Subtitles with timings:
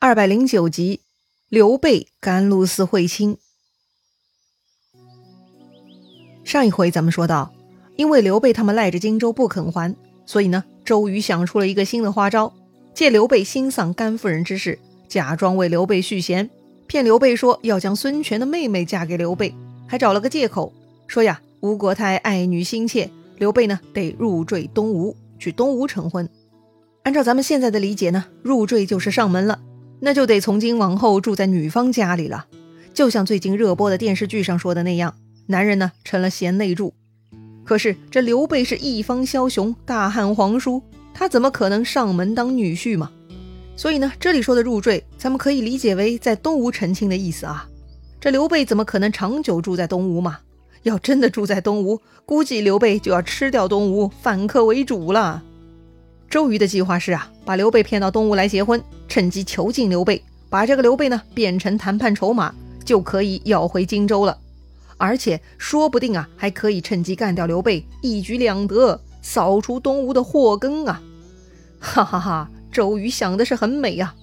[0.00, 1.00] 二百零九集，
[1.48, 3.36] 刘备甘露寺会亲。
[6.44, 7.52] 上一回咱们说到，
[7.96, 12.54] 因为刘备他们赖着荆州不肯还，所以呢，周瑜想出了一个新的花招，
[12.94, 16.48] 借刘备心丧甘夫人之事，假装为刘备续弦，
[16.86, 19.52] 骗刘备说要将孙权的妹妹嫁给刘备，
[19.88, 20.72] 还找了个借口
[21.08, 26.30] 说呀，吴国太爱女心切，刘备呢得入赘东吴，去东吴成婚。
[27.02, 29.58] 按照咱们现在的理解呢，入赘就是上门了。
[30.00, 32.46] 那就得从今往后住在女方家里了，
[32.94, 35.14] 就像最近热播的电视剧上说的那样，
[35.46, 36.94] 男人呢成了贤内助。
[37.64, 43.10] 可是这刘备是一方枭雄，大汉皇叔，他怎么可能上门当女婿嘛？
[43.76, 47.68] 所以呢，这里说的入赘，咱们可以理解为在东吴成亲的意思啊。
[48.20, 50.38] 这刘备怎么可能长久住在东吴嘛？
[50.82, 55.42] 要真的住在东吴，估计刘备就要吃掉东吴，反客为主了。
[56.30, 62.54] 周瑜的计划是啊，把刘备骗到东吴来结婚，趁机囚禁刘备，把这个刘备呢变成谈判筹码，
[62.84, 64.36] 就可以要回荆州了。
[64.98, 71.00] 而且说不定啊，还可以趁机干掉刘备，一举两得，扫除东吴的祸根啊！
[71.80, 74.14] 哈 哈哈，周瑜想的是很美啊。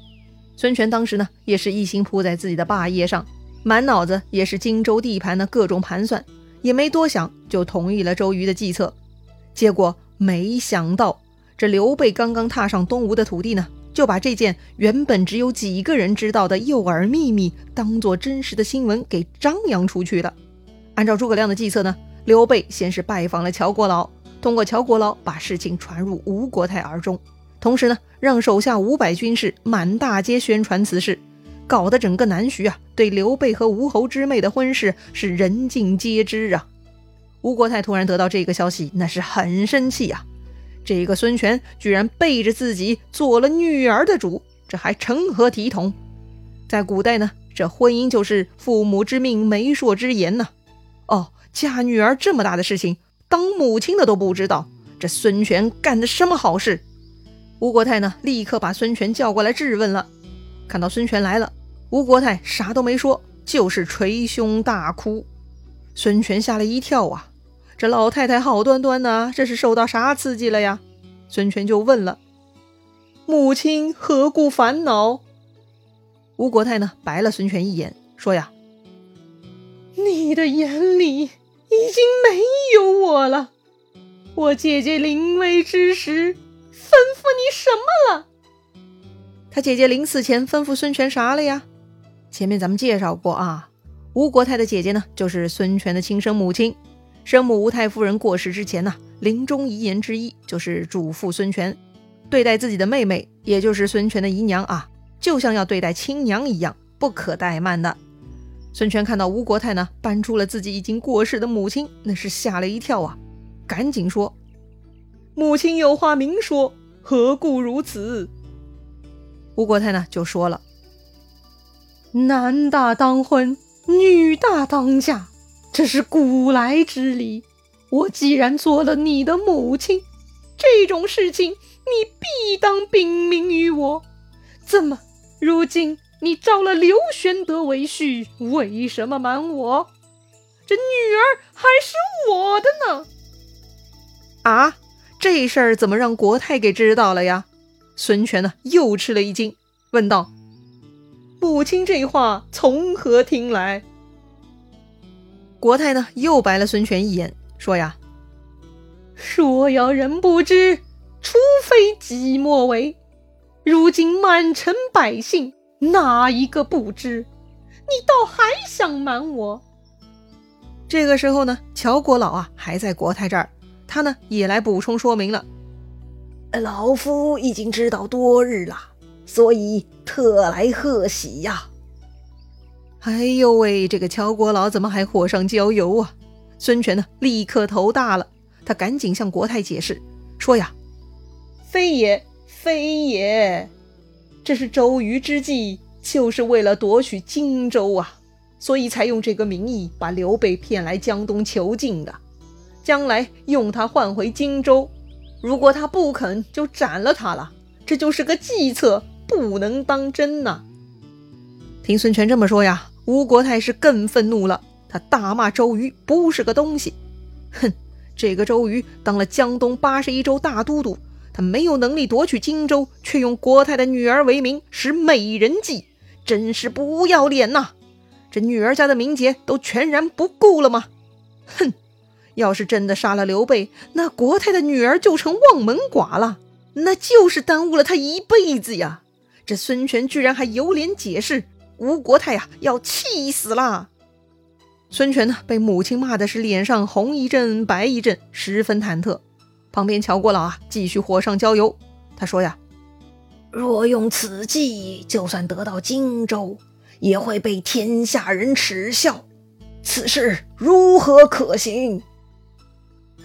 [0.55, 3.25] 孙权当时呢，也是一心扑在自己的霸业上，
[3.63, 6.23] 满脑子也是荆州地盘的各种盘算，
[6.61, 8.93] 也没多想就同意了周瑜的计策。
[9.55, 11.19] 结果没想到。
[11.57, 20.33] 这刘备刚刚踏上东吴的土地呢，就把这件原本只有几个人知道的诱饵秘密，当做真实的新闻给张扬出去了。
[20.95, 24.09] 按照诸葛亮的计策呢，刘备先是拜访了乔国老，
[24.41, 27.17] 通过乔国老把事情传入吴国太耳中，
[27.61, 31.17] 同时呢，让手下五百军士满大街宣传此事，
[31.65, 36.67] 搞得整个南徐啊，对刘备和吴侯之妹的婚事是人尽皆知啊。
[37.41, 40.25] 吴国太突然得到这个消息，那是很生气呀。
[40.85, 45.91] 这个孙权居然背着自己做了女儿的主，这还成何体统？
[46.69, 50.47] 在古代呢，这婚姻就是父母之命、媒妁之言呢。
[51.07, 52.97] 哦，嫁女儿这么大的事情，
[53.27, 54.69] 当母亲的都不知道，
[54.99, 56.81] 这孙权干的什么好事？
[57.59, 60.07] 吴国太呢，立刻把孙权叫过来质问了。
[60.67, 61.51] 看到孙权来了，
[61.89, 65.25] 吴国太啥都没说，就是捶胸大哭。
[65.95, 67.29] 孙权吓了一跳啊！
[67.77, 70.79] 这老太太好端端的，这是受到啥刺激了呀？
[71.27, 72.19] 孙权就问了
[73.25, 75.19] ：“母亲何故烦恼？”
[76.37, 78.51] 吴国太呢，白了孙权一眼，说：“呀，
[79.95, 82.39] 你的眼里已经没
[82.75, 83.51] 有我了。
[84.35, 88.27] 我姐姐临危之时吩咐你什么了？
[89.51, 91.63] 他姐姐临死前吩咐孙权啥了呀？
[92.31, 93.69] 前面咱们介绍过啊，
[94.13, 96.73] 吴国太的姐姐呢，就是孙权的亲生母亲。”
[97.25, 101.75] 生母吴太夫人过世之前呢，临终遗言之一就是嘱咐孙权，
[102.29, 104.87] 对待自己的妹妹，也就是孙权的姨娘啊，
[105.19, 107.97] 就像要对待亲娘一样，不可怠慢的。
[108.73, 113.17] 孙权看到吴国太呢，搬出了自己已经过世的母亲，那是吓了一跳啊，
[113.65, 114.31] 赶紧说
[115.33, 116.71] ：“母亲有话明说，
[117.01, 118.29] 何故如此？”
[119.57, 120.61] 吴国太呢就说了
[122.13, 125.29] ：“男大当婚，女大当嫁。”
[125.75, 127.43] 这是古来之礼，
[127.89, 130.01] 我既然做了你的母亲，
[130.57, 134.01] 这种事情你必当禀明于我。
[134.65, 134.97] 怎么，
[135.41, 139.89] 如今你招了刘玄德为婿，为什么瞒我？
[140.65, 140.79] 这女
[141.13, 141.95] 儿还是
[142.31, 143.05] 我的呢？
[144.43, 144.77] 啊，
[145.19, 147.43] 这事儿怎么让国太给知道了呀？
[147.97, 149.53] 孙权呢，又吃了一惊，
[149.91, 150.31] 问道
[151.41, 153.83] ：“母亲这话从何听来？”
[155.65, 157.95] 国太呢，又白了孙权一眼，说：“呀，
[159.15, 160.75] 说要人不知，
[161.21, 162.95] 除非己莫为。
[163.63, 167.25] 如今满城百姓哪一个不知？
[167.79, 169.59] 你倒还想瞒我？”
[170.87, 173.49] 这个时候呢，乔国老啊还在国太这儿，
[173.87, 175.43] 他呢也来补充说明了
[176.61, 178.77] ：“老夫已经知道多日了，
[179.25, 181.63] 所以特来贺喜呀。”
[183.05, 186.11] 哎呦喂，这个乔国老怎么还火上浇油啊？
[186.57, 188.25] 孙权呢，立刻头大了，
[188.65, 190.01] 他赶紧向国太解释
[190.39, 190.73] 说：“呀，
[191.69, 193.69] 非也，非也，
[194.43, 198.11] 这是周瑜之计，就是为了夺取荆州啊，
[198.57, 202.15] 所以才用这个名义把刘备骗来江东囚禁的，
[202.83, 204.89] 将来用他换回荆州。
[205.43, 207.51] 如果他不肯，就斩了他了。
[207.85, 210.63] 这就是个计策，不能当真呐。”
[211.85, 212.89] 听孙权这么说呀。
[213.05, 216.93] 吴国太是更愤怒了，他大骂周瑜不是个东西。
[217.51, 217.71] 哼，
[218.15, 220.97] 这个周瑜当了江东八十一州大都督，
[221.31, 225.85] 他没有能力夺取荆州，却用国太的女儿为名，使美人计，
[226.25, 227.69] 真是不要脸呐！
[228.31, 230.85] 这女儿家的名节都全然不顾了吗？
[231.45, 231.73] 哼！
[232.33, 236.39] 要是真的杀了刘备，那国太的女儿就成望门寡了，
[236.73, 239.03] 那就是耽误了他一辈子呀！
[239.45, 241.43] 这孙权居然还有脸解释，
[241.77, 243.89] 吴国太呀，要气死了！
[244.89, 249.19] 孙权呢，被母亲骂的是脸上红一阵白一阵，十分忐忑。
[249.71, 251.77] 旁边乔国老啊，继续火上浇油。
[252.15, 252.57] 他说呀
[253.51, 256.57] ：“若用此计，就算得到荆州，
[256.99, 259.25] 也会被天下人耻笑。
[259.83, 262.01] 此事如何可行？”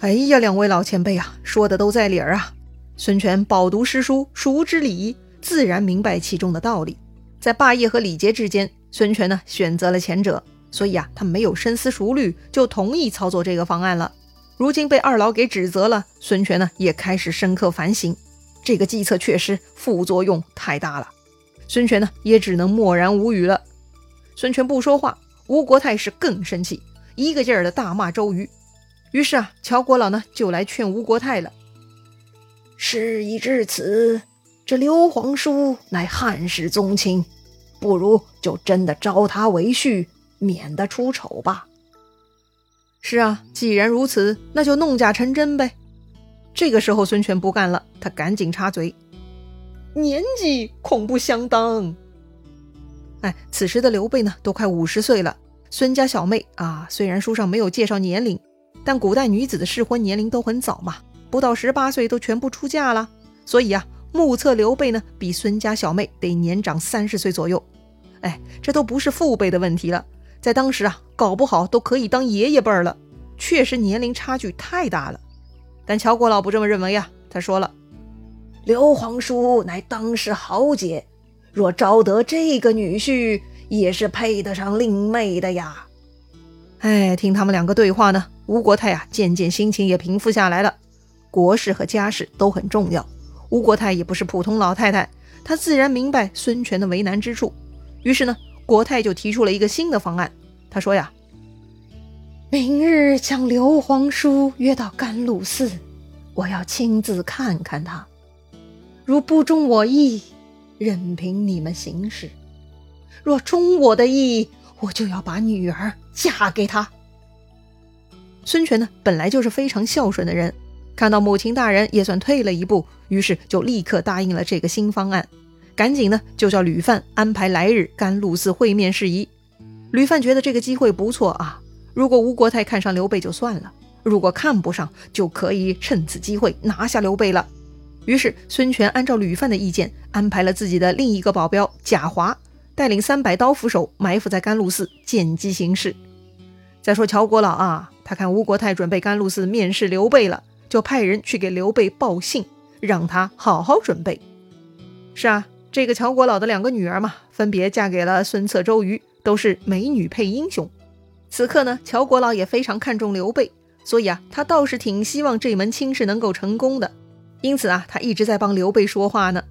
[0.01, 2.53] 哎呀，两位老前辈啊，说的都在理儿啊！
[2.97, 6.97] 孙权饱读诗书，熟知礼仪，自然明白其中的道理。
[7.41, 14.11] 在霸业和礼节之间，孙权呢选择了前者，所以啊，他没有深思熟虑就同意操作这个方案了。
[14.57, 18.15] 如今被二老给指责了，孙权呢也开始深刻反省，
[18.63, 21.09] 这个计策确实副作用太大了。
[21.67, 23.59] 孙权呢也只能默然无语了。
[24.35, 25.17] 孙权不说话，
[25.47, 26.79] 吴国太是更生气，
[27.15, 28.47] 一个劲儿的大骂周瑜。
[29.13, 31.51] 于是啊，乔国老呢就来劝吴国太了。
[32.77, 34.21] 事已至此，
[34.65, 37.25] 这刘皇叔乃汉室宗亲，
[37.79, 40.07] 不如就真的招他为婿，
[40.39, 41.65] 免得出丑吧。
[43.01, 45.71] 是啊，既然如此，那就弄假成真呗。
[46.53, 48.93] 这个时候，孙权不干了，他赶紧插嘴
[49.95, 51.95] ：“年纪恐不相当。”
[53.21, 55.35] 哎，此时的刘备呢，都快五十岁了。
[55.69, 58.39] 孙家小妹啊，虽然书上没有介绍年龄。
[58.83, 60.95] 但古代女子的适婚年龄都很早嘛，
[61.29, 63.07] 不到十八岁都全部出嫁了。
[63.45, 67.63] 所以啊，目测刘备呢比孙家小妹得年长三十岁左右。
[68.21, 70.05] 哎，这都不是父辈的问题了，
[70.39, 72.95] 在当时啊，搞不好都可以当爷爷辈儿了。
[73.37, 75.19] 确实年龄差距太大了。
[75.85, 77.73] 但乔国老不这么认为呀，他说了
[78.65, 81.03] ：“刘皇叔乃当世豪杰，
[81.51, 85.87] 若招得这个女婿，也是配得上令妹的呀。”
[86.79, 88.25] 哎，听他们两个对话呢。
[88.47, 90.75] 吴国泰啊，渐渐心情也平复下来了。
[91.31, 93.07] 国事和家事都很重要，
[93.51, 95.07] 吴国太也不是普通老太太，
[95.43, 97.53] 她自然明白孙权的为难之处。
[98.01, 100.31] 于是呢，国太就提出了一个新的方案。
[100.69, 101.11] 他说呀
[102.49, 105.69] ：“明日将刘皇叔约到甘露寺，
[106.33, 108.07] 我要亲自看看他。
[109.03, 110.21] 如不中我意，
[110.77, 112.29] 任凭你们行事；
[113.21, 114.49] 若中我的意，
[114.79, 116.89] 我就要把女儿嫁给他。”
[118.45, 120.53] 孙权呢，本来就是非常孝顺的人，
[121.01, 125.27] 看到母亲大人也算退了一步，于是就立刻答应了这个新方案，
[125.75, 129.27] 赶紧呢就叫吕范安排来日甘露寺会面事宜。
[129.91, 131.59] 吕范觉得这个机会不错啊，
[131.95, 133.71] 如果吴国太看上刘备就算了，
[134.03, 137.47] 如果看不上，就可以趁此机会拿下刘备了。
[138.05, 142.37] 于是孙权按照吕范的意见，安排了自己的另一个保镖贾华，
[142.75, 145.95] 带领三百刀斧手埋伏在甘露寺，见机行事。
[146.83, 152.45] 再说乔国老啊，他看吴国太准备甘露寺面试刘备了，就派人去给刘备报信，
[152.79, 154.21] 让他好好准备。
[155.13, 160.69] 是啊，这个乔国老的两个女儿嘛，分别嫁给了孙策、周瑜，都是美女配英雄。
[161.29, 163.51] 此刻呢，乔国老也非常看重刘备，
[163.83, 166.89] 所以啊，他倒是挺希望这门亲事能够成功的。
[167.41, 169.43] 因此啊，他一直在帮刘备说话呢。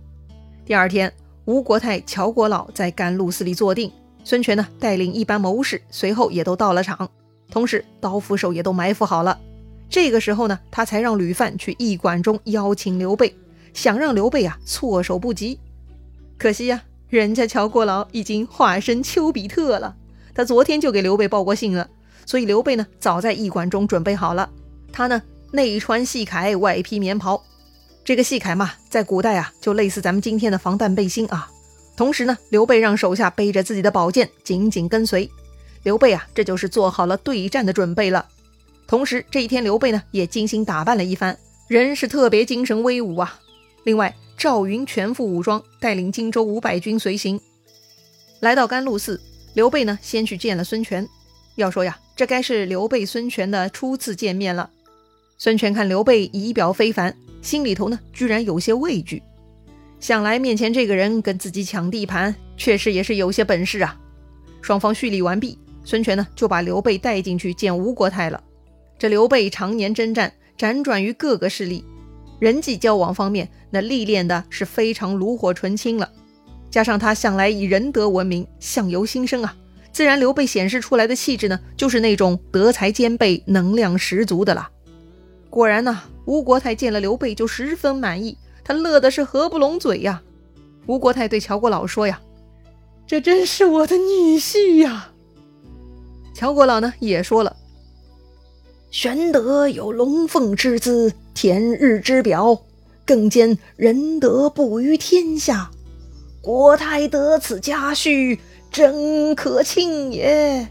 [0.64, 1.12] 第二天，
[1.44, 3.92] 吴国太、乔国老在甘露寺里坐定，
[4.24, 7.10] 孙权呢带领一班谋士，随后也都到了场。
[7.50, 9.38] 同时，刀斧手也都埋伏好了。
[9.90, 13.34] 这个时候呢，他才让吕范去驿馆中邀请刘备，
[13.74, 15.58] 想让刘备啊措手不及。
[16.38, 19.96] 可惜呀，人家乔国老已经化身丘比特了，
[20.32, 21.90] 他昨天就给刘备报过信了。
[22.24, 24.48] 所以刘备呢，早在驿馆中准备好了。
[24.92, 25.20] 他呢，
[25.50, 27.42] 内穿细铠，外披棉袍。
[28.04, 31.50] 这个细铠嘛，在古代啊，就类似咱们今天的防弹背心啊。
[31.96, 35.28] 同时呢，刘备让手下背着自己的宝剑，紧紧跟随。
[35.82, 38.26] 刘备啊，这就是做好了对战的准备了。
[38.90, 43.38] 同时，这一天刘备呢也精心打扮了一番，人是特别精神威武啊。
[43.84, 47.40] 另外，赵云全副武装，带领荆州五百军随行，
[48.40, 49.20] 来到甘露寺。
[49.54, 51.08] 刘备呢先去见了孙权。
[51.54, 54.68] 要说呀，这该是刘备孙权的初次见面了。
[55.38, 59.22] 孙权看刘备仪表非凡，心里头呢居然有些畏惧。
[60.00, 63.96] 想来面前这个人跟自己抢地盘，确实也是有些本事啊。
[64.60, 65.56] 双方叙礼完毕。
[65.84, 68.42] 孙权呢，就把刘备带进去见吴国太了。
[69.00, 71.82] 这刘备常年征战，辗转于各个势力，
[72.38, 76.06] 人际交往方面，那历练的是非常炉火纯青了。
[76.70, 79.56] 加上他向来以仁德闻名，相由心生啊，
[79.90, 84.70] 自然刘备显示出来的气质呢，就是那种德才兼备、能量十足的啦。
[85.48, 90.22] 果然呢，吴国太见了刘备就十分满意，他乐的是合不拢嘴呀。
[90.86, 92.20] 吴国太对乔国老说呀
[93.08, 95.12] ：“这真是我的女婿呀！”
[96.36, 97.56] 乔国老呢也说了
[98.90, 102.60] ：“玄德有龙凤之姿，天日之表，
[103.06, 105.70] 更兼仁德布于天下。
[106.40, 108.40] 国太得此佳婿，
[108.72, 110.66] 真可庆也。”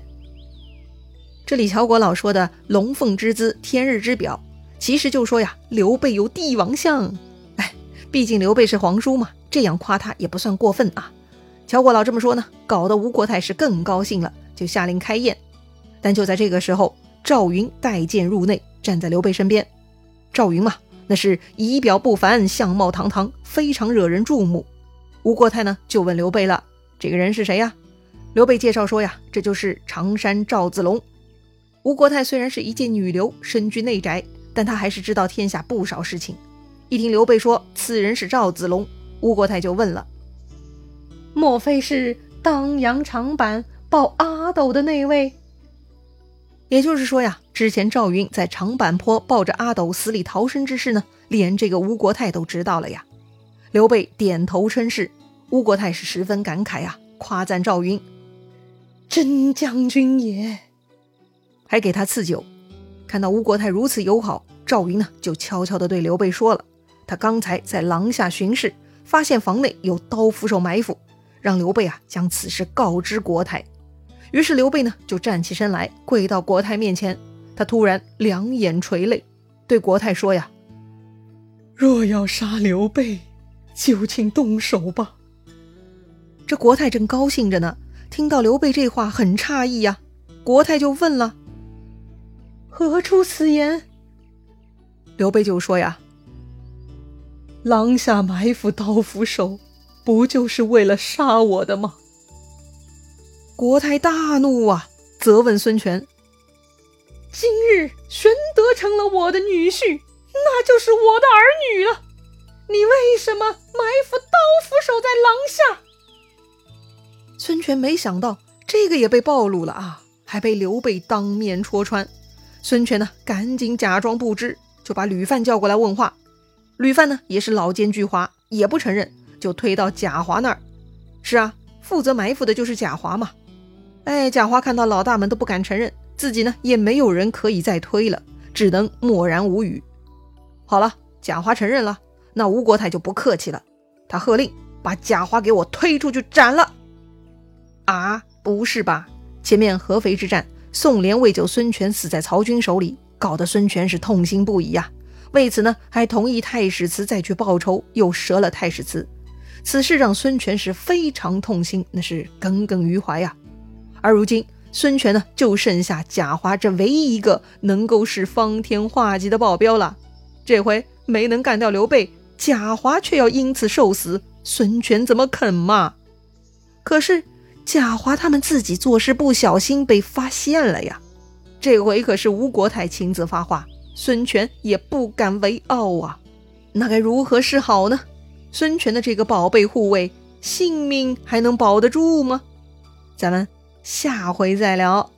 [1.48, 4.38] 这里乔国老说的“龙凤之姿，天日之表”，
[4.80, 7.16] 其实就说呀，刘备有帝王相。
[7.56, 7.74] 哎，
[8.12, 11.10] 毕竟刘备是皇叔嘛，这样夸他也不算过分啊。
[11.66, 15.38] 乔国老这么说呢，搞得吴国太是更高兴了，就下令开宴。
[16.02, 19.66] 但就在这个时候，赵云带剑入内，站在刘备身边。
[20.34, 20.76] 赵云嘛，
[21.08, 24.66] 那是仪表不凡，相貌堂堂，非常惹人注目。
[25.24, 26.64] 吴国太呢，就问刘备了
[26.98, 27.74] ：“这个人是谁呀？”
[28.34, 31.02] 刘备介绍说呀：“这就是常山赵子龙。”
[31.84, 34.24] 吴国太虽然是一介女流，身居内宅，
[34.54, 36.36] 但他还是知道天下不少事情。
[36.90, 38.86] 一听刘备说此人是赵子龙，
[39.22, 40.06] 吴国太就问了
[41.34, 45.34] ：“莫非是当阳长坂抱阿斗的那位？”
[46.70, 53.04] 也就是说呀，之前赵云在长坂坡抱着阿斗死里逃生之事呢，连这个吴国太都知道了呀。
[53.72, 55.10] 刘备点头称是，
[55.50, 58.00] 吴国太是十分感慨呀，夸赞赵云
[59.10, 60.60] ：“真将军也。”
[61.68, 62.44] 还给他赐酒，
[63.08, 66.64] 看到吴国太如此友好，赵云呢就悄悄地对刘备说了
[67.08, 68.72] ：“他刚才在廊下巡视，
[69.04, 70.96] 发现房内有刀斧手埋伏，
[71.42, 73.64] 让刘备啊将此事告知国太。”
[74.32, 77.18] 于是刘备呢就站起身来，跪到国太面前。
[77.56, 79.24] 他突然两眼垂泪，
[79.68, 80.50] 对国太说：“呀，
[81.76, 83.20] 若要杀刘备，
[83.76, 85.16] 就请动手吧。”
[86.48, 87.76] 这国太正高兴着呢，
[88.10, 90.00] 听到刘备这话很诧异呀，
[90.44, 91.36] 国太就问了。
[92.70, 93.82] 何出此言？
[95.18, 96.00] 刘备就说呀
[97.64, 99.60] ：“廊下埋伏刀斧手，
[100.06, 101.96] 不就是为了杀我的吗？”
[103.60, 104.88] 国太大怒啊，
[105.20, 106.08] 责问孙权
[107.30, 110.00] ：“今日玄德成了我的女婿，
[110.34, 111.44] 那就是我的儿
[111.76, 112.02] 女了，
[112.70, 115.82] 你为什么埋伏刀斧手在廊下？”
[117.38, 122.08] 孙权没想到这个也被暴露了啊，还被刘备当面戳穿。
[122.62, 126.16] 孙权呢，赶紧假装不知，就把吕范叫过来问话。
[126.78, 130.62] 吕范呢，也是老奸巨猾，也不承认，就推到贾华那儿。
[131.22, 133.32] 是啊，负责埋伏的就是贾华嘛。
[134.10, 138.20] 哎，贾华看到老大们都不敢承认，自己呢也没有人可以再推了，
[138.56, 139.84] 只能默然无语。
[140.66, 142.00] 好了，贾华承认了，
[142.34, 143.62] 那吴国太就不客气了，
[144.08, 144.52] 他喝令
[144.82, 146.74] 把贾华给我推出去斩了。
[147.86, 149.08] 啊，不是吧？
[149.44, 150.44] 前面合肥之战。
[150.72, 154.90] 宋濂为救孙权死在曹军手里，搞得孙权是痛心不已呀。
[155.34, 159.08] 为此呢，还同意太史慈再去报仇，又折了太史慈。
[159.64, 163.36] 此事让孙权是非常痛心，那是耿耿于怀呀。
[164.02, 169.98] 而如今，孙权呢，就剩下贾华这唯一一个能够使方天画戟的保镖了。
[170.46, 175.94] 这回没能干掉刘备，贾华却要因此受死，孙权怎么肯嘛？
[176.84, 177.24] 可是。
[177.66, 181.00] 贾华他们自己做事不小心被发现了呀，
[181.62, 183.64] 这回可是吴国太亲自发话，
[183.94, 186.18] 孙权也不敢为傲啊，
[186.74, 188.00] 那该如何是好呢？
[188.52, 192.42] 孙权的这个宝贝护卫性命还能保得住吗？
[193.16, 193.48] 咱们
[193.84, 195.10] 下回再聊。